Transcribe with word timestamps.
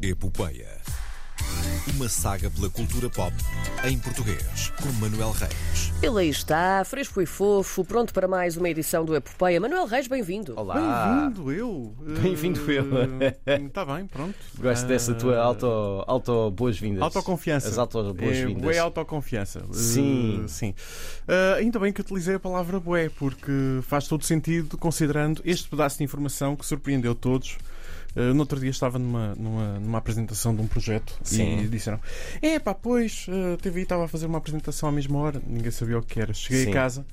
Epopeia. 0.00 0.78
Uma 1.96 2.08
saga 2.08 2.48
pela 2.50 2.70
cultura 2.70 3.10
pop 3.10 3.34
em 3.84 3.98
português, 3.98 4.72
com 4.80 4.92
Manuel 5.00 5.32
Reis. 5.32 5.92
Ele 6.00 6.20
aí 6.20 6.28
está, 6.28 6.84
fresco 6.84 7.20
e 7.20 7.26
fofo, 7.26 7.84
pronto 7.84 8.14
para 8.14 8.28
mais 8.28 8.56
uma 8.56 8.68
edição 8.68 9.04
do 9.04 9.16
Epopeia. 9.16 9.60
Manuel 9.60 9.86
Reis, 9.86 10.06
bem-vindo. 10.06 10.54
Olá! 10.56 11.30
Bem-vindo 11.30 11.52
eu. 11.52 11.94
Bem-vindo 12.22 12.60
eu. 12.70 12.84
Está 13.66 13.84
bem, 13.84 14.06
pronto. 14.06 14.36
Gosto 14.58 14.86
dessa 14.86 15.14
tua 15.14 15.38
auto, 15.38 15.66
auto 16.06 16.50
boas-vindas. 16.52 17.02
Autoconfiança. 17.02 17.68
As 17.68 17.78
auto 17.78 18.14
boas-vindas. 18.14 18.62
É, 18.62 18.66
bué 18.66 18.78
autoconfiança. 18.78 19.64
Sim. 19.72 20.42
Uh, 20.44 20.48
sim. 20.48 20.74
Uh, 21.26 21.56
ainda 21.56 21.78
bem 21.80 21.92
que 21.92 22.00
utilizei 22.00 22.36
a 22.36 22.40
palavra 22.40 22.78
bué, 22.78 23.08
porque 23.08 23.80
faz 23.82 24.06
todo 24.06 24.24
sentido 24.24 24.78
considerando 24.78 25.42
este 25.44 25.68
pedaço 25.68 25.98
de 25.98 26.04
informação 26.04 26.54
que 26.54 26.64
surpreendeu 26.64 27.14
todos. 27.16 27.58
Uh, 28.18 28.34
no 28.34 28.40
outro 28.40 28.58
dia 28.58 28.70
estava 28.70 28.98
numa, 28.98 29.34
numa, 29.36 29.78
numa 29.78 29.98
apresentação 29.98 30.54
de 30.54 30.60
um 30.60 30.66
projeto 30.66 31.14
Sim. 31.22 31.60
e 31.60 31.68
disseram: 31.68 32.00
É 32.42 32.58
pá, 32.58 32.74
pois, 32.74 33.26
uh, 33.28 33.54
a 33.54 33.56
TVI 33.56 33.82
estava 33.82 34.04
a 34.06 34.08
fazer 34.08 34.26
uma 34.26 34.38
apresentação 34.38 34.88
à 34.88 34.92
mesma 34.92 35.18
hora, 35.18 35.40
ninguém 35.46 35.70
sabia 35.70 35.98
o 35.98 36.02
que 36.02 36.20
era. 36.20 36.34
Cheguei 36.34 36.64
Sim. 36.64 36.70
a 36.70 36.74
casa, 36.74 37.06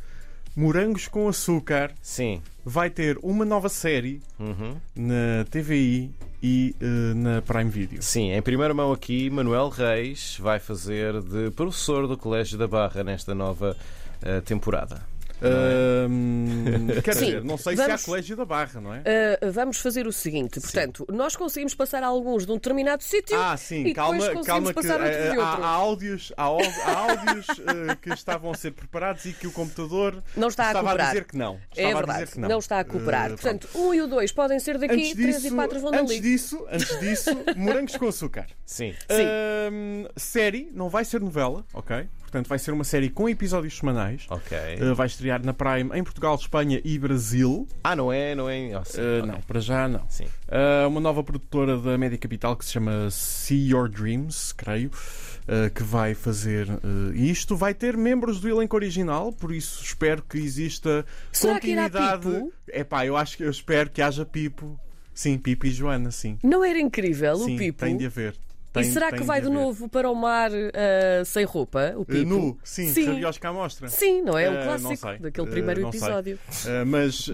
morangos 0.56 1.08
com 1.08 1.28
açúcar, 1.28 1.94
Sim. 2.02 2.42
vai 2.66 2.90
ter 2.90 3.20
uma 3.22 3.46
nova 3.46 3.70
série 3.70 4.22
Uhum. 4.40 4.76
na 4.96 5.46
TVI 5.52 6.10
e 6.42 6.76
uh, 6.82 7.16
na 7.16 7.42
Prime 7.42 7.70
Video. 7.70 8.02
Sim, 8.02 8.32
em 8.32 8.42
primeira 8.42 8.74
mão 8.74 8.92
aqui, 8.92 9.30
Manuel 9.30 9.70
Reis 9.70 10.38
vai 10.40 10.60
fazer 10.60 11.22
de 11.22 11.52
professor 11.52 12.08
do 12.08 12.18
Colégio 12.18 12.58
da 12.58 12.68
Barra 12.68 13.04
nesta 13.04 13.36
nova 13.36 13.76
eh, 14.22 14.42
temporada. 14.42 15.02
Ahm, 15.42 17.02
quer 17.04 17.14
Sim. 17.16 17.26
dizer, 17.26 17.44
não 17.44 17.58
sei 17.58 17.76
Vamos- 17.76 18.02
se 18.02 18.04
há 18.04 18.06
colégio 18.06 18.36
da 18.38 18.46
Barra, 18.46 18.80
não 18.82 18.94
é? 18.94 19.00
Uh, 19.00 19.52
vamos 19.52 19.78
fazer 19.78 20.08
o 20.08 20.12
seguinte, 20.14 20.60
portanto, 20.60 21.06
nós 21.12 21.36
conseguimos 21.36 21.74
passar 21.76 22.04
alguns 22.04 22.46
de 22.46 22.52
um 22.52 22.56
determinado 22.56 23.04
sítio 23.04 23.38
Ah, 23.40 23.56
sim, 23.58 23.86
e 23.86 23.94
calma, 23.94 24.28
calma 24.44 24.74
que 24.74 24.88
há, 24.88 25.44
há 25.44 25.68
áudios, 25.68 26.32
há, 26.38 26.44
áudios 26.44 27.48
eh, 27.90 27.96
que 28.02 28.10
estavam 28.10 28.52
a 28.52 28.56
ser 28.56 28.72
preparados 28.72 29.26
e 29.26 29.34
que 29.34 29.48
o 29.48 29.52
computador 29.52 30.24
Não 30.36 30.48
está 30.48 30.66
a 30.66 30.68
estava 30.68 30.88
cooperar. 30.90 31.08
dizer 31.10 31.24
que 31.26 31.38
não. 31.38 31.56
É 31.76 31.84
Estava 31.84 31.90
a 31.90 31.96
verdade, 31.98 32.20
dizer 32.24 32.32
que 32.34 32.40
não. 32.40 32.50
não. 32.50 32.60
está 32.60 32.80
a 32.80 32.84
cooperar. 32.84 33.26
Eh, 33.26 33.30
Portanto, 33.36 33.70
um 33.76 33.94
e 33.94 34.02
o 34.02 34.08
dois 34.08 34.32
podem 34.32 34.60
ser 34.60 34.78
daqui, 34.78 34.94
antes 34.96 35.14
três 35.14 35.46
e 35.46 35.52
quatro 35.52 35.80
vão 35.80 35.90
antes 35.94 36.08
dali. 36.08 36.20
disso, 36.22 36.66
antes 36.72 37.00
disso, 37.00 37.30
morangos 37.56 37.96
com 37.98 38.08
açúcar. 38.08 38.48
Sim. 38.66 38.94
Sim. 39.10 40.06
Série, 40.16 40.70
não 40.74 40.90
vai 40.90 41.04
ser 41.06 41.20
novela, 41.22 41.66
ok? 41.74 42.08
Portanto, 42.22 42.48
vai 42.48 42.60
ser 42.60 42.72
uma 42.72 42.84
série 42.84 43.10
com 43.10 43.30
episódios 43.30 43.78
semanais. 43.78 44.26
Ok. 44.30 44.58
Eh, 44.58 44.94
vai 44.94 45.08
estrear 45.08 45.25
na 45.44 45.54
Prime 45.54 45.92
em 45.98 46.04
Portugal, 46.04 46.36
Espanha 46.36 46.82
e 46.84 46.98
Brasil. 47.00 47.68
Ah, 47.84 47.96
não 47.96 48.12
é? 48.12 48.36
Não 48.36 48.50
é? 48.50 48.72
Oh, 48.80 48.86
sim. 48.86 49.02
Eh, 49.02 49.20
ok. 49.20 49.32
Não, 49.32 49.42
para 49.42 49.60
já 49.60 49.88
não. 49.88 50.06
Sim. 50.10 50.26
Uh, 50.26 50.88
uma 50.88 51.00
nova 51.00 51.24
produtora 51.24 51.78
da 51.78 51.98
Média 51.98 52.18
Capital 52.18 52.56
que 52.56 52.66
se 52.66 52.72
chama 52.72 53.10
See 53.10 53.72
Your 53.72 53.90
Dreams, 53.90 54.54
creio, 54.54 54.90
uh, 54.90 55.70
que 55.74 55.84
vai 55.84 56.14
fazer 56.14 56.70
uh, 56.70 57.14
isto. 57.14 57.56
Vai 57.56 57.74
ter 57.74 57.98
membros 57.98 58.40
do 58.40 58.50
elenco 58.50 58.76
original, 58.76 59.32
por 59.34 59.52
isso 59.52 59.84
espero 59.84 60.22
que 60.24 60.38
exista 60.38 61.06
Será 61.32 61.60
que 61.60 61.72
irá 61.72 61.90
continuidade. 61.90 62.30
Pipo? 62.30 62.54
É 62.70 62.84
pá, 62.84 63.06
eu 63.06 63.18
acho 63.18 63.38
que 63.38 63.44
eu 63.44 63.50
espero 63.50 63.90
que 63.90 64.02
haja 64.02 64.26
Pipo. 64.26 64.80
Sim, 65.14 65.38
Pipo 65.38 65.66
e 65.66 65.72
Joana, 65.72 66.12
sim. 66.12 66.38
Não 66.44 66.64
era 66.64 66.80
incrível 66.80 67.38
sim, 67.38 67.56
o 67.56 67.58
Pipo? 67.58 67.80
tem 67.80 67.98
de 67.98 68.06
haver. 68.06 68.36
E 68.82 68.84
Tem- 68.84 68.92
será 68.94 69.10
tem 69.10 69.20
que 69.20 69.26
vai 69.26 69.40
de 69.42 69.48
haver. 69.48 69.58
novo 69.58 69.88
para 69.90 70.10
o 70.10 70.16
mar 70.16 70.52
uh, 70.52 71.26
sem 71.26 71.46
roupa, 71.46 71.94
o 71.96 72.02
Uh, 72.02 72.26
nu, 72.26 72.58
sim, 72.64 72.88
Sim. 72.92 73.06
rabiosca 73.08 73.50
à 73.50 73.54
mostra. 73.54 73.88
Sim, 73.88 74.22
não 74.22 74.38
é? 74.38 74.50
O 74.50 74.52
Uh, 74.52 74.56
não 74.56 74.64
clássico 74.66 74.98
sei. 75.08 75.18
daquele 75.20 75.48
Uh, 75.48 75.52
primeiro 75.52 75.88
episódio. 75.88 76.36
Uh, 76.66 76.86
mas 76.86 77.28
uh, 77.30 77.34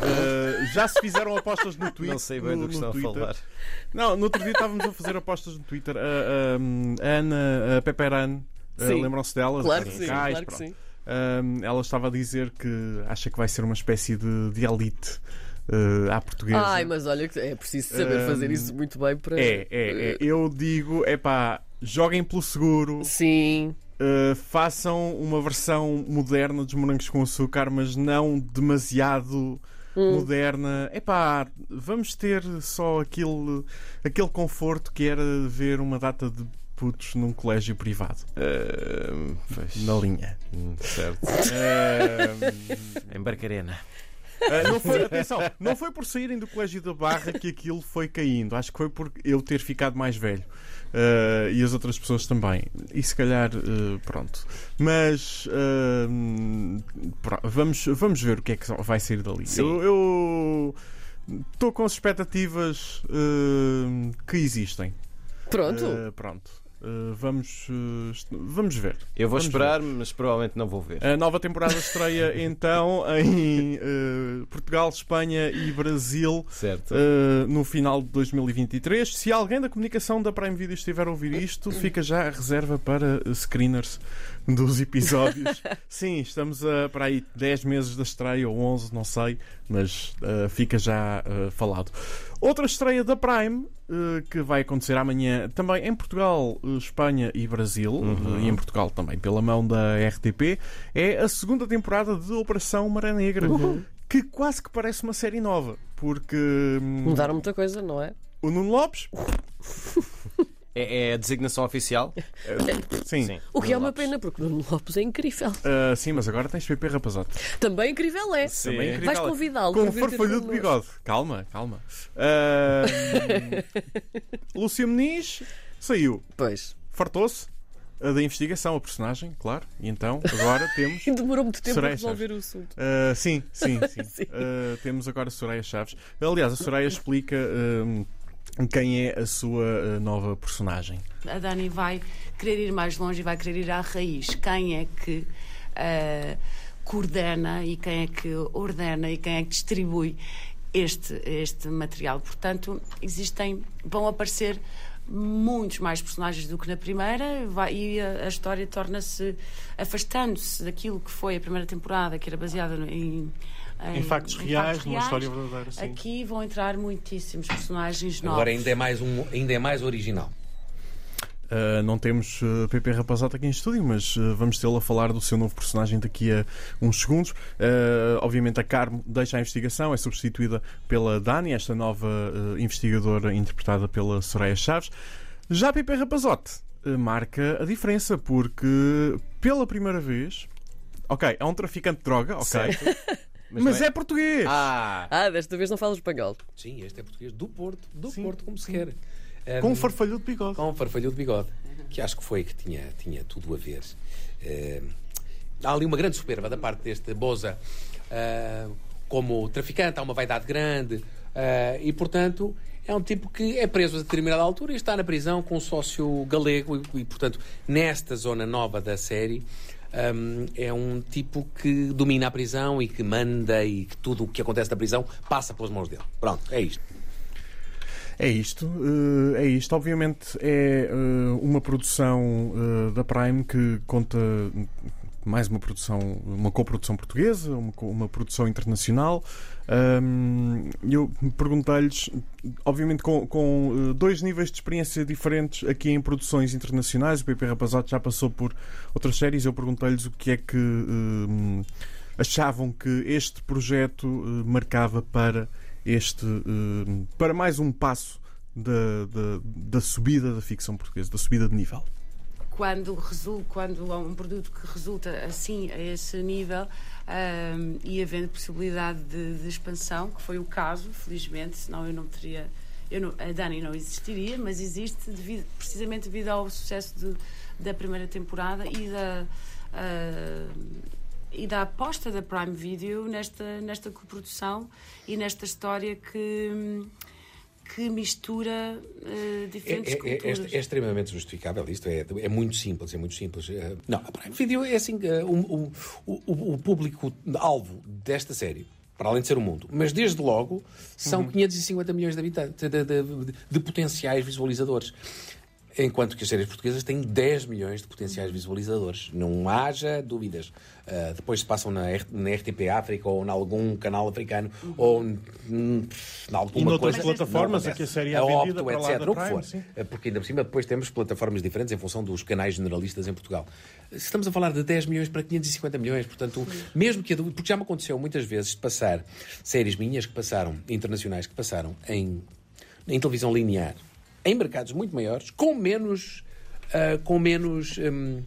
já 0.73 0.88
se 0.88 1.00
fizeram 1.02 1.36
apostas 1.38 1.75
no 1.78 1.92
Twitter. 1.92 2.14
Não 2.14 2.19
sei 2.19 2.39
bem 2.39 2.56
no, 2.56 2.64
do 2.64 2.67
que 2.69 2.73
estão 2.75 2.89
a 2.89 2.94
falar. 2.94 3.36
Não, 3.94 4.16
no 4.16 4.23
outro 4.23 4.42
dia 4.42 4.52
estávamos 4.52 4.86
a 4.86 4.92
fazer 4.92 5.16
apostas 5.17 5.58
no 5.58 5.64
Twitter. 5.64 5.95
A, 5.97 6.00
a- 6.00 7.06
a 7.06 7.19
Ana 7.19 7.78
a 7.78 7.81
Peperan, 7.81 8.42
uh, 8.80 8.84
lembram-se 9.01 9.34
dela? 9.35 9.63
Claro 9.63 9.85
que 9.85 9.91
sim, 9.91 10.07
Cais, 10.07 10.31
claro 10.34 10.46
que 10.46 10.56
pronto. 10.56 10.69
sim. 10.69 10.75
Um, 11.07 11.63
ela 11.66 11.81
estava 11.81 12.07
a 12.07 12.12
dizer 12.12 12.51
que 12.51 12.69
acha 13.07 13.30
que 13.31 13.38
vai 13.38 13.47
ser 13.47 13.63
uma 13.63 13.74
espécie 13.74 14.16
de, 14.16 14.51
de 14.51 14.66
elite 14.66 15.19
uh, 15.69 16.11
à 16.11 16.22
portuguesa. 16.22 16.61
Ai, 16.66 16.85
mas 16.85 17.05
olha, 17.05 17.27
que 17.27 17.39
é 17.39 17.55
preciso 17.55 17.89
saber 17.95 18.22
Um, 18.22 18.27
fazer 18.27 18.51
isso 18.51 18.73
muito 18.73 18.97
bem 18.99 19.16
para. 19.17 19.39
É, 19.39 19.67
é, 19.69 20.11
é. 20.11 20.17
Eu 20.19 20.49
digo, 20.49 21.03
é 21.05 21.17
pá, 21.17 21.61
joguem 21.81 22.23
pelo 22.23 22.41
seguro, 22.41 23.01
Sim. 23.03 23.75
uh, 24.00 24.35
façam 24.35 25.16
uma 25.16 25.41
versão 25.41 26.03
moderna 26.07 26.63
dos 26.63 26.73
morangos 26.73 27.09
com 27.09 27.21
açúcar, 27.21 27.69
mas 27.69 27.95
não 27.95 28.39
demasiado 28.39 29.59
Hum. 29.95 30.19
moderna. 30.19 30.89
É 30.94 31.01
pá, 31.01 31.45
vamos 31.69 32.16
ter 32.16 32.41
só 32.61 33.01
aquele, 33.01 33.66
aquele 34.03 34.29
conforto 34.29 34.89
que 34.94 35.05
era 35.05 35.21
ver 35.50 35.81
uma 35.81 36.00
data 36.00 36.29
de 36.29 36.45
putos 36.77 37.13
num 37.13 37.33
colégio 37.33 37.75
privado. 37.75 38.19
Eh, 38.38 39.33
pois. 39.53 39.83
Na 39.83 39.94
linha. 39.95 40.38
Hum, 40.55 40.75
Certo. 40.79 41.19
Uh, 41.25 43.13
Em 43.13 43.21
Barcarena. 43.21 43.77
Uh, 44.41 44.68
não 44.74 44.79
foi, 44.79 45.03
atenção, 45.03 45.40
não 45.59 45.75
foi 45.75 45.91
por 45.91 46.06
saírem 46.06 46.40
do 46.40 46.47
Colégio 46.47 46.81
da 46.81 46.94
Barra 46.94 47.31
que 47.31 47.50
aquilo 47.50 47.81
foi 47.81 48.07
caindo. 48.07 48.56
Acho 48.56 48.72
que 48.72 48.78
foi 48.78 48.90
por 48.90 49.12
eu 49.24 49.41
ter 49.41 49.59
ficado 49.59 49.97
mais 49.97 50.16
velho. 50.18 50.44
Uh, 50.94 51.50
e 51.53 51.63
as 51.63 51.74
outras 51.74 51.97
pessoas 51.97 52.25
também. 52.25 52.63
E 52.94 53.01
se 53.01 53.16
calhar, 53.16 53.50
uh, 53.56 54.00
pronto. 54.06 54.46
Mas 54.78 55.46
uh, 55.47 56.84
pro- 57.22 57.40
vamos, 57.44 57.85
vamos 57.85 58.22
ver 58.22 58.40
o 58.40 58.41
que 58.41 58.51
é 58.53 58.57
que 58.57 58.66
vai 58.81 59.00
sair 59.00 59.22
dali. 59.22 59.47
Sim. 59.47 59.62
Eu 59.62 60.75
estou 61.53 61.72
com 61.72 61.85
as 61.85 61.94
expectativas 61.94 63.03
que 64.28 64.38
existem. 64.38 64.94
Pronto. 65.50 65.85
Pronto. 66.16 66.60
Uh, 66.81 67.14
vamos, 67.14 67.68
uh, 67.69 68.12
vamos 68.31 68.75
ver. 68.75 68.97
Eu 69.16 69.30
vou 69.30 69.38
Vamos 69.38 69.46
esperar, 69.46 69.81
mas 69.81 70.12
provavelmente 70.12 70.53
não 70.56 70.68
vou 70.68 70.81
ver. 70.81 71.06
A 71.06 71.16
nova 71.16 71.40
temporada 71.40 71.75
estreia 71.75 72.34
então 72.42 73.03
em 73.19 73.75
uh, 73.75 74.47
Portugal, 74.47 74.90
Espanha 74.90 75.52
e 75.52 75.72
Brasil 75.72 76.44
Certo. 76.50 76.96
uh, 76.96 77.47
no 77.47 77.64
final 77.64 78.02
de 78.02 78.08
2023. 78.09 79.16
Se 79.16 79.31
alguém 79.31 79.62
da 79.62 79.69
comunicação 79.69 80.22
da 80.22 80.31
Prime 80.31 80.56
Video 80.56 80.74
estiver 80.74 81.08
a 81.08 81.12
ouvir 81.12 81.34
isto, 81.34 81.69
fica 81.69 82.02
já 82.02 82.28
a 82.28 82.30
reserva 82.31 82.80
para 82.80 83.22
screeners 83.34 84.00
dos 84.48 84.81
episódios. 84.81 85.62
Sim, 85.88 86.19
estamos 86.19 86.66
a, 86.66 86.90
para 86.90 87.06
aí 87.06 87.24
10 87.36 87.66
meses 87.66 87.96
da 87.96 88.03
estreia 88.03 88.50
ou 88.50 88.58
11, 88.58 88.94
não 88.94 89.03
sei, 89.03 89.38
mas 89.69 90.16
uh, 90.22 90.50
fica 90.50 90.78
já 90.78 91.24
uh, 91.25 91.52
falado. 91.52 91.92
Outra 92.40 92.66
estreia 92.66 93.03
da 93.03 93.16
Prime 93.16 93.68
uh, 93.92 94.22
que 94.30 94.42
vai 94.42 94.62
acontecer 94.62 94.98
amanhã 94.98 95.50
também 95.50 95.86
em 95.86 95.94
Portugal, 95.94 96.58
uh, 96.63 96.70
Espanha 96.77 97.31
e 97.33 97.47
Brasil, 97.47 97.93
Uhum. 97.93 98.35
uh, 98.35 98.39
e 98.39 98.47
em 98.47 98.55
Portugal 98.55 98.89
também 98.89 99.17
pela 99.17 99.41
mão 99.41 99.65
da 99.65 99.95
RTP, 100.07 100.59
é 100.93 101.17
a 101.17 101.27
segunda 101.27 101.67
temporada 101.67 102.15
de 102.15 102.31
Operação 102.33 102.87
Maré 102.89 103.13
Negra. 103.13 103.47
Que 104.09 104.23
quase 104.23 104.61
que 104.61 104.69
parece 104.69 105.03
uma 105.03 105.13
série 105.13 105.39
nova, 105.39 105.77
porque 105.95 106.35
hum, 106.81 107.03
Mudaram 107.05 107.33
muita 107.35 107.53
coisa, 107.53 107.81
não 107.81 108.01
é? 108.01 108.13
o 108.41 108.49
Nuno 108.51 108.69
Lopes, 108.71 109.07
É, 110.73 111.09
é 111.09 111.13
a 111.15 111.17
designação 111.17 111.65
oficial? 111.65 112.13
sim, 113.05 113.25
Sim. 113.25 113.39
O 113.53 113.61
que 113.61 113.73
é 113.73 113.75
Nuno 113.75 113.79
uma 113.83 113.88
Lopes. 113.89 114.05
pena, 114.05 114.19
porque 114.19 114.41
o 114.41 114.47
Nuno 114.47 114.65
Lopes 114.71 114.95
é 114.95 115.01
incrível. 115.01 115.49
Uh, 115.49 115.93
sim, 115.97 116.13
mas 116.13 116.29
agora 116.29 116.47
tens 116.47 116.65
PP 116.65 116.88
Rapazote. 116.88 117.29
Também 117.59 117.91
incrível 117.91 118.33
é. 118.33 118.47
Sim. 118.47 118.71
Também 118.71 118.88
é 118.88 118.91
incrível. 118.95 119.05
Vais 119.15 119.19
convidá-lo 119.19 119.73
Com 119.73 119.81
um 119.81 119.91
farfalhudo 119.91 120.45
de 120.47 120.51
bigode. 120.53 120.85
Calma, 121.03 121.45
calma. 121.51 121.81
Uh, 122.15 123.63
Lúcia 124.55 124.88
Meniz 124.88 125.43
saiu. 125.81 126.24
Pois. 126.38 126.75
Fartou-se 126.92 127.47
uh, 128.00 128.14
da 128.14 128.22
investigação, 128.22 128.75
a 128.75 128.80
personagem, 128.80 129.36
claro. 129.40 129.66
E 129.80 129.90
então, 129.90 130.22
agora 130.31 130.69
temos. 130.75 131.06
E 131.06 131.12
demorou 131.12 131.44
muito 131.44 131.62
tempo 131.62 131.75
Soraya 131.75 131.94
a 131.94 131.96
resolver 131.96 132.31
o 132.31 132.38
assunto. 132.38 132.74
Uh, 132.74 133.16
sim, 133.18 133.44
sim, 133.52 133.80
sim. 133.90 134.03
Sim. 134.03 134.24
Uh, 134.24 134.78
temos 134.84 135.08
agora 135.08 135.28
a 135.28 135.31
Soraya 135.31 135.64
Chaves. 135.64 135.96
Aliás, 136.22 136.54
a 136.54 136.56
Soraya 136.56 136.88
explica 136.88 137.36
um, 137.36 138.06
quem 138.72 139.07
é 139.07 139.19
a 139.19 139.25
sua 139.25 139.63
uh, 139.63 140.00
nova 140.00 140.36
personagem. 140.38 141.00
A 141.28 141.39
Dani 141.39 141.68
vai 141.68 142.00
querer 142.38 142.68
ir 142.68 142.72
mais 142.72 142.98
longe 142.98 143.22
e 143.22 143.24
vai 143.24 143.36
querer 143.36 143.57
ir 143.57 143.72
à 143.72 143.81
raiz. 143.81 144.36
Quem 144.36 144.77
é 144.77 144.88
que 145.04 145.27
coordena 146.84 147.63
e 147.63 147.77
quem 147.77 148.04
é 148.04 148.07
que 148.07 148.34
ordena 148.54 149.10
e 149.10 149.18
quem 149.18 149.38
é 149.38 149.44
que 149.44 149.50
distribui 149.50 150.18
este, 150.74 151.22
este 151.25 151.68
material. 151.68 152.19
Portanto, 152.19 152.81
existem, 153.01 153.63
vão 153.84 154.07
aparecer 154.07 154.60
muitos 155.07 155.80
mais 155.80 156.01
personagens 156.01 156.48
do 156.48 156.57
que 156.57 156.68
na 156.68 156.77
primeira 156.77 157.45
vai- 157.48 157.74
e 157.74 158.00
a, 158.00 158.25
a 158.25 158.27
história 158.27 158.65
torna-se 158.68 159.36
afastando-se 159.77 160.63
daquilo 160.63 161.00
que 161.00 161.12
foi 161.12 161.36
a 161.36 161.39
primeira 161.39 161.65
temporada, 161.65 162.18
que 162.19 162.30
era 162.30 162.38
baseada 162.38 162.75
no- 162.77 162.88
em, 162.89 163.31
Em 163.95 164.03
factos 164.03 164.36
reais, 164.38 164.68
factos 164.77 164.86
numa 164.86 164.92
reais. 164.94 165.06
história 165.06 165.30
verdadeira, 165.30 165.71
sim. 165.71 165.86
Aqui 165.86 166.24
vão 166.24 166.44
entrar 166.44 166.77
muitíssimos 166.77 167.48
personagens 167.48 168.21
novos. 168.21 168.38
Agora 168.38 168.50
ainda 168.51 168.69
é 168.69 168.75
mais, 168.75 169.01
um, 169.01 169.25
ainda 169.31 169.53
é 169.53 169.59
mais 169.59 169.81
original. 169.81 170.31
Uh, 171.51 171.83
não 171.83 171.98
temos 171.98 172.42
uh, 172.42 172.65
PP 172.69 172.92
Rapazata 172.92 173.36
aqui 173.36 173.45
em 173.45 173.50
estúdio, 173.50 173.83
mas 173.83 174.15
uh, 174.15 174.33
vamos 174.36 174.57
tê-lo 174.57 174.77
a 174.77 174.81
falar 174.81 175.12
do 175.12 175.19
seu 175.19 175.38
novo 175.38 175.53
personagem 175.53 176.00
daqui 176.00 176.31
a 176.31 176.45
uns 176.81 177.01
segundos. 177.01 177.31
Uh, 177.31 178.18
obviamente, 178.21 178.57
a 178.62 178.63
Carmo 178.63 179.03
deixa 179.06 179.36
a 179.36 179.42
investigação, 179.42 179.94
é 179.94 179.98
substituída 179.98 180.62
pela 180.88 181.19
Dani, 181.19 181.51
esta 181.51 181.75
nova 181.75 182.07
uh, 182.07 182.57
investigadora 182.57 183.33
interpretada 183.33 183.86
pela 183.89 184.21
Soraya 184.21 184.56
Chaves. 184.56 184.92
Já 185.50 185.74
Pipe 185.74 185.94
Rapazote 185.94 186.62
marca 186.98 187.62
a 187.62 187.65
diferença 187.65 188.18
porque 188.18 189.18
pela 189.42 189.68
primeira 189.68 190.00
vez, 190.00 190.48
ok, 191.09 191.36
é 191.38 191.44
um 191.44 191.53
traficante 191.53 191.98
de 191.98 192.03
droga, 192.06 192.38
ok, 192.38 192.62
mas, 193.51 193.80
não 193.80 193.86
é... 193.86 193.92
português. 193.92 194.45
Ah! 194.48 195.06
Ah, 195.12 195.30
desta 195.30 195.57
vez 195.57 195.69
não 195.69 195.77
fala 195.77 195.94
espanhol. 195.94 196.38
Sim, 196.56 196.81
este 196.81 197.01
é 197.01 197.03
português 197.03 197.33
do 197.33 197.50
Porto, 197.50 197.89
do 197.94 198.09
Sim. 198.09 198.24
Porto, 198.24 198.45
como 198.45 198.57
se 198.57 198.71
quer. 198.71 198.95
Com 199.61 199.69
Um, 199.69 199.71
um 199.71 199.75
farfalho 199.75 200.17
de 200.17 200.23
bigode. 200.23 200.55
com 200.55 200.69
um 200.69 200.75
farfalho 200.75 201.09
de 201.09 201.15
bigode, 201.15 201.49
que 201.89 202.01
acho 202.01 202.17
que 202.17 202.23
foi 202.23 202.43
que 202.43 202.55
tinha, 202.55 202.88
tinha 202.97 203.23
tudo 203.23 203.53
a 203.53 203.57
ver. 203.57 203.81
Eh, 204.43 204.81
há 205.63 205.73
ali 205.73 205.85
uma 205.85 205.97
grande 205.97 206.15
soberba 206.15 206.49
da 206.49 206.57
parte 206.57 206.81
deste 206.83 207.13
Boza 207.13 207.57
ah, 208.11 208.67
como 209.07 209.49
traficante, 209.49 209.99
há 209.99 210.01
uma 210.03 210.13
vaidade 210.13 210.45
grande 210.45 211.03
ah, 211.35 211.77
e, 211.81 211.91
portanto, 211.93 212.55
é 212.88 212.95
um 212.95 213.01
tipo 213.01 213.29
que 213.29 213.59
é 213.59 213.67
preso 213.67 213.97
a 213.97 213.99
determinada 213.99 214.41
altura 214.41 214.73
e 214.73 214.75
está 214.75 214.95
na 214.97 215.03
prisão 215.03 215.41
com 215.41 215.57
um 215.57 215.59
sócio 215.59 216.25
galego 216.25 216.77
e, 216.93 216.99
e, 216.99 217.05
portanto, 217.05 217.39
nesta 217.67 218.15
zona 218.15 218.45
nova 218.45 218.81
da 218.81 218.97
série. 218.97 219.43
hum, 220.15 220.45
é 220.55 220.71
um 220.71 221.01
tipo 221.01 221.45
que 221.61 221.88
domina 221.93 222.27
a 222.27 222.31
prisão 222.31 222.81
e 222.81 222.88
que 222.88 223.03
manda 223.03 223.63
e 223.65 223.85
que 223.85 223.97
tudo 223.97 224.23
o 224.23 224.27
que 224.27 224.41
acontece 224.41 224.69
na 224.71 224.77
prisão 224.77 225.05
passa 225.29 225.53
pelas 225.53 225.69
mãos 225.71 225.89
dele. 225.89 226.03
Pronto, 226.19 226.41
é 226.51 226.61
isto. 226.61 226.81
É 228.18 228.28
isto, 228.28 228.69
eh, 229.36 229.44
é 229.44 229.48
isto. 229.48 229.75
Obviamente 229.75 230.38
é 230.40 230.90
eh, 230.90 231.40
uma 231.42 231.62
produção 231.62 232.54
eh, 232.56 232.92
da 232.92 233.04
Prime 233.04 233.44
que 233.44 233.81
conta 233.86 234.18
mais 235.24 235.48
uma 235.48 235.60
produção, 235.60 236.00
uma 236.25 236.52
coprodução 236.52 236.96
portuguesa, 236.96 237.52
uma, 237.56 237.74
uma 237.81 238.10
produção 238.10 238.48
internacional. 238.48 239.24
Eu 240.84 241.12
perguntei-lhes, 241.38 242.10
obviamente 242.66 243.04
com, 243.04 243.25
com, 243.28 243.94
dois 243.96 244.22
níveis 244.24 244.50
de 244.50 244.58
experiência 244.58 245.06
diferentes 245.06 245.68
aqui 245.69 245.92
em 245.92 246.02
produções 246.02 246.56
internacionais. 246.56 247.22
O 247.22 247.25
PP 247.25 247.46
Rapazote 247.46 247.92
já 247.92 248.00
passou 248.00 248.31
por 248.31 248.54
outras 248.96 249.16
séries. 249.16 249.46
Eu 249.46 249.54
perguntei-lhes 249.54 250.08
o 250.08 250.12
que 250.12 250.31
é 250.31 250.38
que 250.38 250.58
hum, 250.58 251.62
achavam 252.18 252.72
que 252.72 252.90
este 253.06 253.44
projeto 253.44 254.08
marcava 254.46 255.04
para 255.04 255.48
este 255.86 256.25
eh, 256.25 257.06
para 257.18 257.33
mais 257.33 257.60
um 257.60 257.72
passo 257.72 258.19
da, 258.56 259.06
da, 259.12 259.42
da 259.44 259.81
subida 259.81 260.33
da 260.36 260.42
ficção 260.42 260.75
portuguesa, 260.78 261.10
da 261.10 261.18
subida 261.18 261.48
de 261.48 261.56
nível. 261.56 261.83
quando, 262.51 262.94
resul- 262.95 263.45
quando 263.50 263.92
há 263.92 263.98
um 263.98 264.13
produto 264.13 264.51
que 264.51 264.68
resulta 264.74 265.10
assim 265.25 265.72
a 265.72 265.80
esse 265.80 266.22
nível 266.22 266.68
ahm, 267.07 267.78
e 267.83 268.01
havendo 268.04 268.28
possibilidade 268.28 269.01
de, 269.04 269.38
de 269.39 269.48
expansão, 269.48 270.12
que 270.12 270.22
foi 270.22 270.38
o 270.38 270.44
caso, 270.45 270.89
felizmente, 270.92 271.57
senão 271.57 271.88
eu 271.88 271.94
não 271.94 272.06
teria. 272.07 272.48
Eu 272.92 273.00
não- 273.01 273.13
a 273.18 273.31
Dani 273.31 273.62
não 273.62 273.74
existiria, 273.74 274.38
mas 274.38 274.60
existe 274.60 275.10
devido- 275.10 275.45
precisamente 275.57 276.04
devido 276.10 276.27
ao 276.27 276.50
sucesso 276.50 276.94
de- 277.00 277.16
da 277.57 277.74
primeira 277.74 278.06
temporada 278.06 278.66
e 278.68 278.89
da. 278.89 279.25
ah, 279.74 280.48
e 281.31 281.48
da 281.48 281.62
aposta 281.63 282.12
da 282.12 282.22
Prime 282.22 282.56
Video 282.56 283.06
nesta, 283.06 283.62
nesta 283.62 283.89
coprodução 283.92 284.69
e 285.07 285.16
nesta 285.16 285.45
história 285.45 285.95
que, 285.95 286.83
que 287.74 287.89
mistura 287.89 288.80
eh, 289.06 289.44
É, 289.44 289.48
diferentes 289.48 289.94
é- 289.94 289.95
é- 289.95 289.98
culturas. 290.18 290.54
é- 290.54 290.57
é 290.57 290.60
extremamente 290.60 291.12
justificável 291.12 291.63
isto, 291.69 291.88
é, 291.88 292.06
é 292.22 292.30
muito 292.30 292.56
simples, 292.56 292.94
é 292.94 292.98
muito 292.98 293.16
simples. 293.16 293.50
Eh, 293.50 293.75
Não, 293.88 294.00
a 294.00 294.12
Prime 294.12 294.36
Video 294.36 294.63
é 294.66 294.75
assim, 294.75 295.00
eh, 295.04 295.24
o, 295.24 295.31
o, 295.36 295.72
o, 296.06 296.54
o 296.54 296.57
público-alvo 296.57 297.81
desta 298.04 298.34
série, 298.34 298.68
para 298.98 299.10
além 299.10 299.22
de 299.22 299.27
ser 299.27 299.38
o 299.38 299.42
mundo, 299.42 299.68
mas 299.72 299.92
desde 299.94 300.22
logo 300.22 300.63
são 300.98 301.25
550 301.27 301.94
milhões 301.94 302.13
de 302.16 302.19
habitantes, 302.19 302.69
de, 302.69 302.84
de- 302.84 303.04
de- 303.25 303.34
de 303.50 303.60
potenciais 303.60 304.24
visualizadores. 304.25 304.94
Enquanto 305.77 306.18
que 306.18 306.23
as 306.23 306.29
séries 306.29 306.47
portuguesas 306.47 306.83
têm 306.83 307.01
10 307.01 307.45
milhões 307.45 307.81
de 307.81 307.88
potenciais 307.88 308.29
visualizadores. 308.31 309.09
Não 309.13 309.47
haja 309.47 310.01
dúvidas. 310.01 310.47
Uh, 310.88 311.13
depois 311.15 311.39
se 311.39 311.45
passam 311.45 311.71
na, 311.71 311.89
R- 311.89 312.06
na 312.12 312.29
RTP 312.31 312.68
África 312.69 313.07
ou 313.07 313.23
em 313.25 313.29
algum 313.29 313.77
canal 313.77 314.07
africano 314.09 314.51
ou 314.75 315.01
em 315.03 315.18
em 315.50 315.88
alguma 316.35 316.59
E 316.62 316.65
noutras 316.65 316.95
coisa. 316.97 317.01
plataformas 317.15 317.63
Não 317.65 317.71
a 317.71 317.75
que 317.75 317.83
a 317.83 317.88
série 317.88 318.12
é 318.12 318.15
A 318.18 318.21
vendida 318.25 318.62
Opto, 318.62 318.65
para 318.65 318.77
lá 318.79 318.91
etc. 318.94 319.00
da 319.06 319.13
Prime, 319.13 319.29
for. 319.29 319.44
sim. 319.44 319.57
Uh, 319.77 319.85
Porque 319.85 320.07
ainda 320.09 320.19
por 320.19 320.25
cima 320.25 320.44
depois 320.44 320.65
temos 320.65 320.89
plataformas 320.89 321.41
diferentes 321.41 321.71
em 321.71 321.77
função 321.77 322.03
dos 322.03 322.21
canais 322.24 322.56
generalistas 322.56 323.07
em 323.07 323.13
Portugal. 323.13 323.45
Estamos 323.91 324.27
a 324.27 324.31
falar 324.31 324.51
de 324.51 324.63
10 324.63 324.88
milhões 324.88 325.07
para 325.07 325.24
550 325.24 325.77
milhões, 325.77 326.06
portanto, 326.06 326.45
mesmo 326.75 327.01
que 327.03 327.13
a 327.13 327.15
dúvida, 327.15 327.35
porque 327.35 327.47
já 327.47 327.56
me 327.56 327.63
aconteceu 327.63 327.97
muitas 327.97 328.25
vezes 328.25 328.51
de 328.51 328.57
passar 328.57 329.06
séries 329.44 329.75
minhas 329.75 330.06
que 330.06 330.13
passaram, 330.13 330.56
internacionais 330.67 331.27
que 331.27 331.33
passaram 331.33 331.75
em, 331.88 332.21
em 332.88 333.00
televisão 333.00 333.33
linear, 333.33 333.75
em 334.23 334.35
mercados 334.35 334.71
muito 334.73 334.94
maiores, 334.94 335.29
com 335.31 335.56
menos, 335.56 336.23
ah, 336.73 336.97
com 337.03 337.18
menos 337.19 337.77
hum, 337.77 338.21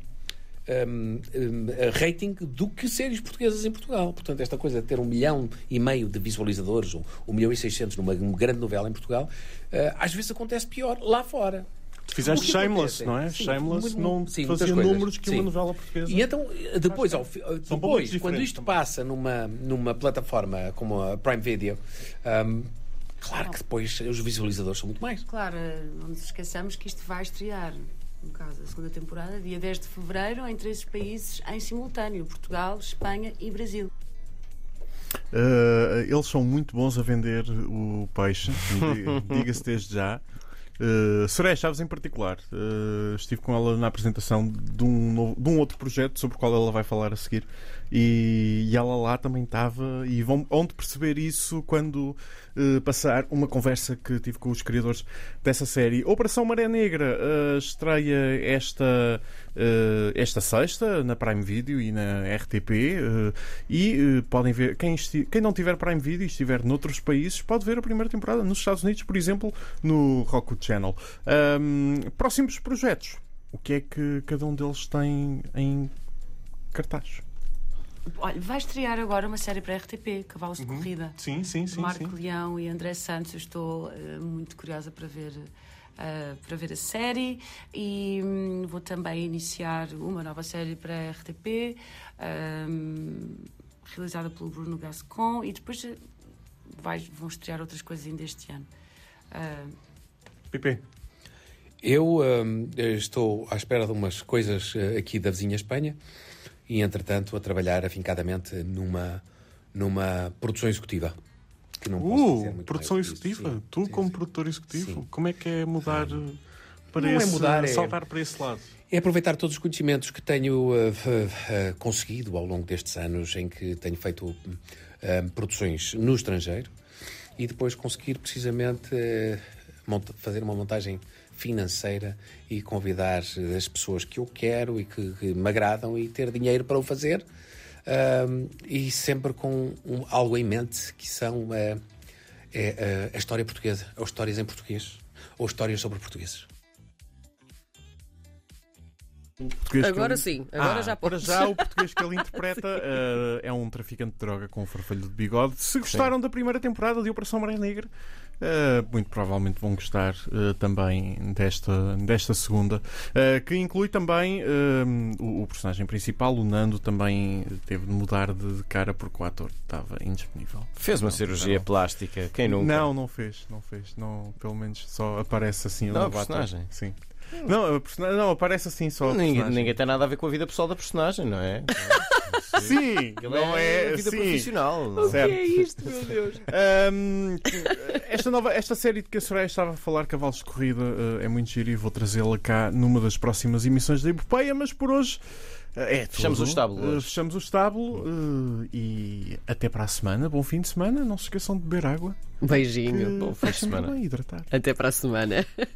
hum, 0.68 1.20
hum, 1.34 1.66
rating 2.00 2.34
do 2.40 2.68
que 2.68 2.88
séries 2.88 3.20
portuguesas 3.20 3.64
em 3.64 3.70
Portugal. 3.70 4.12
Portanto, 4.12 4.40
esta 4.40 4.56
coisa 4.58 4.80
de 4.80 4.86
ter 4.86 4.98
um 4.98 5.04
milhão 5.04 5.48
e 5.70 5.78
meio 5.78 6.08
de 6.08 6.18
visualizadores, 6.18 6.94
ou 6.94 7.04
um 7.28 7.32
milhão 7.32 7.52
e 7.52 7.56
seiscentos 7.56 7.96
numa 7.96 8.14
grande 8.14 8.58
novela 8.60 8.88
em 8.88 8.92
Portugal, 8.92 9.28
ah, 9.72 9.96
às 9.98 10.12
vezes 10.14 10.30
acontece 10.30 10.66
pior 10.66 10.98
lá 11.00 11.22
fora. 11.22 11.66
Fizeste 12.06 12.44
O 12.44 12.46
que 12.46 12.52
Shameless, 12.52 13.02
acontece? 13.02 13.04
não 13.06 13.18
é? 13.18 13.30
Sim, 13.30 13.44
Shameless 13.44 13.80
muito- 13.96 13.98
não 14.00 14.26
sim, 14.26 14.46
fazia 14.46 14.66
números 14.76 15.16
que 15.16 15.30
uma 15.30 15.38
Sim. 15.38 15.42
novela 15.44 15.72
portuguesa. 15.74 16.12
E 16.12 16.20
então, 16.20 16.46
depois, 16.78 17.14
ao 17.14 17.24
São 17.24 17.40
depois 17.78 18.14
quando 18.18 18.40
isto 18.42 18.56
também. 18.56 18.66
passa 18.66 19.02
numa, 19.02 19.48
numa 19.48 19.94
plataforma 19.94 20.70
como 20.76 21.02
a 21.02 21.16
Prime 21.16 21.40
Video, 21.42 21.78
hum, 22.46 22.62
claro 23.28 23.50
que 23.50 23.58
depois 23.58 24.00
os 24.00 24.20
visualizadores 24.20 24.78
são 24.78 24.88
muito 24.88 25.00
mais. 25.00 25.22
Claro, 25.24 25.56
eh, 25.56 25.82
não 26.00 26.08
nos 26.08 26.22
esqueçamos 26.24 26.76
que 26.76 26.86
isto 26.88 27.02
vai 27.06 27.22
estrear, 27.22 27.74
no 28.22 28.30
caso, 28.30 28.62
a 28.62 28.66
segunda 28.66 28.90
temporada, 28.90 29.40
dia 29.40 29.58
10 29.58 29.80
de 29.80 29.88
fevereiro, 29.88 30.46
em 30.48 30.56
três 30.56 30.84
países 30.84 31.40
em 31.48 31.60
simultâneo: 31.60 32.24
Portugal, 32.24 32.78
Espanha 32.78 33.32
e 33.40 33.50
Brasil. 33.50 33.90
Uh, 35.32 36.00
eles 36.08 36.26
são 36.26 36.42
muito 36.42 36.74
bons 36.74 36.98
a 36.98 37.02
vender 37.02 37.44
o 37.48 38.08
peixe, 38.14 38.50
di- 38.50 39.20
diga-se 39.38 39.62
desde 39.64 39.94
já. 39.94 40.20
Uh, 40.80 41.28
Soraya 41.28 41.54
Chaves, 41.54 41.78
em 41.80 41.86
particular, 41.86 42.36
uh, 42.52 43.14
estive 43.14 43.40
com 43.40 43.54
ela 43.54 43.76
na 43.76 43.86
apresentação 43.86 44.48
de 44.48 44.82
um, 44.82 45.12
novo- 45.12 45.36
de 45.40 45.48
um 45.48 45.58
outro 45.58 45.78
projeto 45.78 46.18
sobre 46.18 46.36
o 46.36 46.38
qual 46.40 46.52
ela 46.52 46.72
vai 46.72 46.82
falar 46.82 47.12
a 47.12 47.16
seguir. 47.16 47.46
E, 47.92 48.68
e 48.68 48.76
ela 48.76 48.96
lá 48.96 49.16
também 49.16 49.44
estava. 49.44 50.04
E 50.06 50.20
vão 50.22 50.44
onde 50.50 50.74
perceber 50.74 51.16
isso 51.16 51.62
quando 51.62 52.16
uh, 52.56 52.80
passar 52.80 53.26
uma 53.30 53.46
conversa 53.46 53.96
que 53.96 54.18
tive 54.20 54.38
com 54.38 54.50
os 54.50 54.62
criadores 54.62 55.04
dessa 55.42 55.66
série. 55.66 56.04
Operação 56.04 56.44
Maré 56.44 56.68
Negra 56.68 57.18
uh, 57.18 57.58
estreia 57.58 58.40
esta, 58.44 59.20
uh, 59.54 60.12
esta 60.14 60.40
sexta 60.40 61.02
na 61.04 61.16
Prime 61.16 61.42
Video 61.42 61.80
e 61.80 61.92
na 61.92 62.22
RTP. 62.36 62.72
e 63.68 64.22
podem 64.30 64.52
ver, 64.52 64.76
quem, 64.76 64.96
quem 65.30 65.40
não 65.40 65.52
tiver 65.52 65.76
Prime 65.76 66.00
Video 66.00 66.22
e 66.22 66.26
estiver 66.26 66.64
noutros 66.64 67.00
países, 67.00 67.42
pode 67.42 67.64
ver 67.64 67.78
a 67.78 67.82
primeira 67.82 68.08
temporada 68.08 68.42
nos 68.44 68.58
Estados 68.58 68.82
Unidos, 68.82 69.02
por 69.02 69.16
exemplo, 69.16 69.52
no 69.82 70.22
Roku 70.22 70.56
Channel. 70.60 70.94
Um, 71.60 72.00
próximos 72.16 72.58
projetos. 72.58 73.16
O 73.52 73.58
que 73.58 73.74
é 73.74 73.80
que 73.80 74.22
cada 74.26 74.44
um 74.44 74.54
deles 74.54 74.86
tem 74.86 75.42
em 75.54 75.90
cartaz? 76.72 77.20
Olha, 78.18 78.40
vai 78.40 78.58
estrear 78.58 78.98
agora 78.98 79.26
uma 79.26 79.36
série 79.38 79.60
para 79.60 79.74
a 79.74 79.76
RTP, 79.78 80.24
Cavalos 80.28 80.58
de 80.58 80.66
Corrida. 80.66 81.12
Sim, 81.16 81.42
sim, 81.42 81.66
sim. 81.66 81.80
Marco 81.80 82.14
Leão 82.14 82.60
e 82.60 82.68
André 82.68 82.92
Santos. 82.94 83.32
Eu 83.32 83.38
estou 83.38 83.90
eh, 83.92 84.18
muito 84.18 84.56
curiosa 84.56 84.90
para 84.90 85.06
ver, 85.06 85.32
eh, 85.98 86.34
para 86.46 86.56
ver 86.56 86.72
a 86.72 86.76
série 86.76 87.40
e 87.72 88.20
hum, 88.22 88.66
vou 88.68 88.80
também 88.80 89.24
iniciar 89.24 89.88
uma 89.94 90.22
nova 90.22 90.42
série 90.42 90.76
para 90.76 90.94
a 90.94 91.10
RTP, 91.10 91.76
hum, 92.68 93.36
realizada 93.86 94.28
pelo 94.30 94.50
Bruno 94.50 94.76
Gascon 94.76 95.42
e 95.42 95.52
depois 95.52 95.82
eh, 95.84 95.96
vai- 96.82 96.98
vão 97.18 97.28
estrear 97.28 97.60
outras 97.60 97.80
coisas 97.82 98.06
ainda 98.06 98.22
este 98.22 98.52
ano. 98.52 98.66
Ah, 99.30 99.64
Pipe. 100.50 100.78
Eu 101.82 102.18
hum, 102.20 102.68
estou 102.76 103.46
à 103.50 103.56
espera 103.56 103.86
de 103.86 103.92
umas 103.92 104.22
coisas 104.22 104.74
aqui 104.98 105.18
da 105.18 105.30
vizinha 105.30 105.56
Espanha 105.56 105.96
e, 106.68 106.80
entretanto, 106.80 107.36
a 107.36 107.40
trabalhar 107.40 107.84
afincadamente 107.84 108.54
numa, 108.56 109.22
numa 109.74 110.32
produção 110.40 110.68
executiva. 110.68 111.14
Que 111.80 111.88
não 111.90 111.98
Uh, 111.98 112.62
produção 112.64 112.98
executiva. 112.98 113.50
Sim, 113.50 113.62
tu, 113.70 113.84
sim, 113.84 113.90
como 113.90 114.08
sim. 114.08 114.12
produtor 114.12 114.46
executivo, 114.48 115.06
como 115.10 115.28
é 115.28 115.32
que 115.34 115.48
é 115.48 115.64
mudar 115.66 116.06
uh, 116.10 116.38
para 116.90 117.02
Não 117.02 117.08
é 117.10 117.16
esse. 117.16 117.26
mudar, 117.32 117.64
é- 117.64 117.66
saltar 117.66 118.06
para 118.06 118.20
esse 118.20 118.40
lado? 118.40 118.60
É 118.90 118.98
aproveitar 118.98 119.34
todos 119.36 119.56
os 119.56 119.58
conhecimentos 119.58 120.10
que 120.10 120.22
tenho 120.22 120.72
eh, 120.76 120.88
f- 120.88 121.28
eh, 121.50 121.74
conseguido 121.80 122.36
ao 122.36 122.46
longo 122.46 122.64
destes 122.64 122.96
anos 122.96 123.34
em 123.34 123.48
que 123.48 123.74
tenho 123.74 123.96
feito 123.96 124.34
eh, 125.02 125.22
produções 125.34 125.94
no 125.94 126.14
estrangeiro 126.14 126.70
e 127.36 127.46
depois 127.48 127.74
conseguir 127.74 128.18
precisamente 128.18 128.90
eh, 128.92 129.40
fazer 130.18 130.42
uma 130.44 130.54
montagem 130.54 131.00
financeira 131.36 132.16
e 132.50 132.62
convidar 132.62 133.22
as 133.56 133.68
pessoas 133.68 134.04
que 134.04 134.18
eu 134.18 134.26
quero 134.26 134.80
e 134.80 134.84
que, 134.84 135.12
que 135.14 135.34
me 135.34 135.48
agradam 135.48 135.98
e 135.98 136.08
ter 136.08 136.30
dinheiro 136.30 136.64
para 136.64 136.78
o 136.78 136.82
fazer 136.82 137.24
e 138.66 138.90
sempre 138.90 139.32
com 139.32 139.74
um- 139.84 140.04
algo 140.10 140.36
em 140.38 140.44
mente 140.44 140.94
que 140.94 141.08
são 141.08 141.52
eh, 141.52 141.76
é, 142.52 142.74
eh, 142.78 143.10
a 143.12 143.18
história 143.18 143.44
portuguesa 143.44 143.86
ou 143.96 144.04
histórias 144.04 144.38
em 144.38 144.44
português 144.44 144.98
ou 145.36 145.46
histórias 145.46 145.80
sobre 145.80 145.98
portugueses. 145.98 146.46
Agora 149.88 150.12
ele- 150.14 150.20
sim, 150.22 150.46
agora 150.52 150.78
Ah, 150.78 150.82
já 150.82 150.94
Para 150.96 151.10
podes. 151.10 151.26
já, 151.26 151.48
o 151.48 151.56
português 151.56 151.92
que 151.92 152.04
ele 152.04 152.14
interpreta 152.14 152.68
eh, 152.82 153.40
é 153.42 153.52
um 153.52 153.68
traficante 153.68 154.12
de 154.12 154.18
droga 154.18 154.48
com 154.48 154.62
um 154.62 154.66
farfalho 154.66 155.00
de 155.02 155.08
bigode. 155.08 155.56
Se 155.58 155.80
gostaram 155.80 156.20
da 156.20 156.30
primeira 156.30 156.60
temporada 156.60 157.02
de 157.02 157.10
Operação 157.10 157.40
Maré 157.40 157.58
Negra, 157.58 157.88
eh, 158.40 158.84
muito 158.92 159.08
provavelmente 159.08 159.60
vão 159.60 159.74
gostar 159.74 160.14
eh, 160.32 160.54
também 160.58 161.16
desta, 161.34 161.96
desta 161.96 162.34
segunda, 162.34 162.82
eh, 163.14 163.40
que 163.40 163.56
inclui 163.56 163.88
também 163.88 164.42
o, 165.18 165.42
o 165.42 165.46
personagem 165.46 165.86
principal, 165.86 166.34
o 166.34 166.44
Nando, 166.44 166.78
também 166.78 167.44
teve 167.66 167.86
de 167.86 167.92
mudar 167.92 168.32
de 168.32 168.62
cara 168.64 168.92
porque 168.92 169.22
o 169.22 169.26
ator 169.26 169.50
estava 169.62 169.96
indisponível. 170.04 170.60
Fez 170.74 171.00
uma 171.00 171.10
cirurgia 171.10 171.58
não. 171.58 171.64
plástica. 171.64 172.30
Quem 172.32 172.48
nunca? 172.48 172.64
Não, 172.64 172.94
não 172.94 173.08
fez, 173.08 173.46
não 173.50 173.60
fez. 173.60 173.94
Não, 173.96 174.34
pelo 174.38 174.54
menos 174.54 174.84
só 174.88 175.18
aparece 175.18 175.66
assim 175.66 175.90
o 175.90 175.92
Não, 175.92 176.02
novo 176.02 176.18
a 176.18 176.22
ator. 176.22 176.36
personagem. 176.36 176.66
Sim. 176.70 176.94
Não, 177.46 177.76
a 177.76 177.80
persona- 177.80 178.12
não, 178.12 178.30
aparece 178.30 178.68
assim 178.68 178.88
só. 178.90 179.06
a 179.10 179.12
Ninguém, 179.12 179.26
personagem. 179.34 179.56
ninguém 179.56 179.74
tem 179.74 179.86
nada 179.86 180.04
a 180.04 180.06
ver 180.06 180.16
com 180.16 180.26
a 180.26 180.30
vida 180.30 180.46
pessoal 180.46 180.68
da 180.68 180.76
personagem, 180.76 181.26
não 181.26 181.38
é? 181.40 181.62
Sim, 182.60 183.08
Aquilo 183.16 183.34
não 183.34 183.56
é, 183.56 183.88
a 183.92 183.96
vida 183.96 184.10
sim. 184.10 184.16
profissional. 184.16 184.90
não 184.90 185.06
é? 185.06 185.10
Certo. 185.10 185.32
é 185.32 185.42
isto, 185.44 185.84
meu 185.88 186.04
Deus? 186.04 186.40
Ahm, 186.88 187.36
esta, 188.08 188.30
nova, 188.30 188.52
esta 188.52 188.74
série 188.74 189.02
de 189.02 189.08
que 189.08 189.18
a 189.18 189.20
Soraya 189.20 189.46
estava 189.46 189.72
a 189.72 189.76
falar, 189.76 190.06
Cavalos 190.06 190.36
de 190.36 190.44
Corrida, 190.44 190.82
eh, 191.20 191.24
é 191.24 191.28
muito 191.28 191.50
giro 191.50 191.68
e 191.70 191.76
vou 191.76 191.90
trazê-la 191.90 192.38
cá 192.38 192.70
numa 192.70 193.00
das 193.00 193.16
próximas 193.18 193.66
emissões 193.66 194.02
da 194.02 194.10
Epopeia, 194.10 194.54
mas 194.54 194.72
por 194.72 194.90
hoje 194.90 195.20
eh, 195.76 195.98
é 195.98 196.06
tudo. 196.06 196.16
Fechamos 196.16 196.40
o 196.40 196.44
estábulo 196.44 196.86
hoje. 196.86 197.04
fechamos 197.06 197.34
o 197.34 197.38
estábulo 197.38 198.04
e 198.72 199.38
até 199.46 199.68
para 199.68 199.84
a 199.84 199.88
semana. 199.88 200.28
Bom 200.28 200.42
fim 200.42 200.60
de 200.60 200.68
semana. 200.68 201.04
Não 201.04 201.18
se 201.18 201.24
esqueçam 201.24 201.56
de 201.56 201.62
beber 201.64 201.86
água. 201.86 202.14
Beijinho. 202.40 203.06
que 203.06 203.18
Bom 203.18 203.34
fim 203.34 203.46
de 203.48 203.56
semana. 203.56 203.98
hidratar. 203.98 204.44
Até 204.50 204.72
para 204.74 204.88
a 204.88 204.92
semana. 204.92 205.46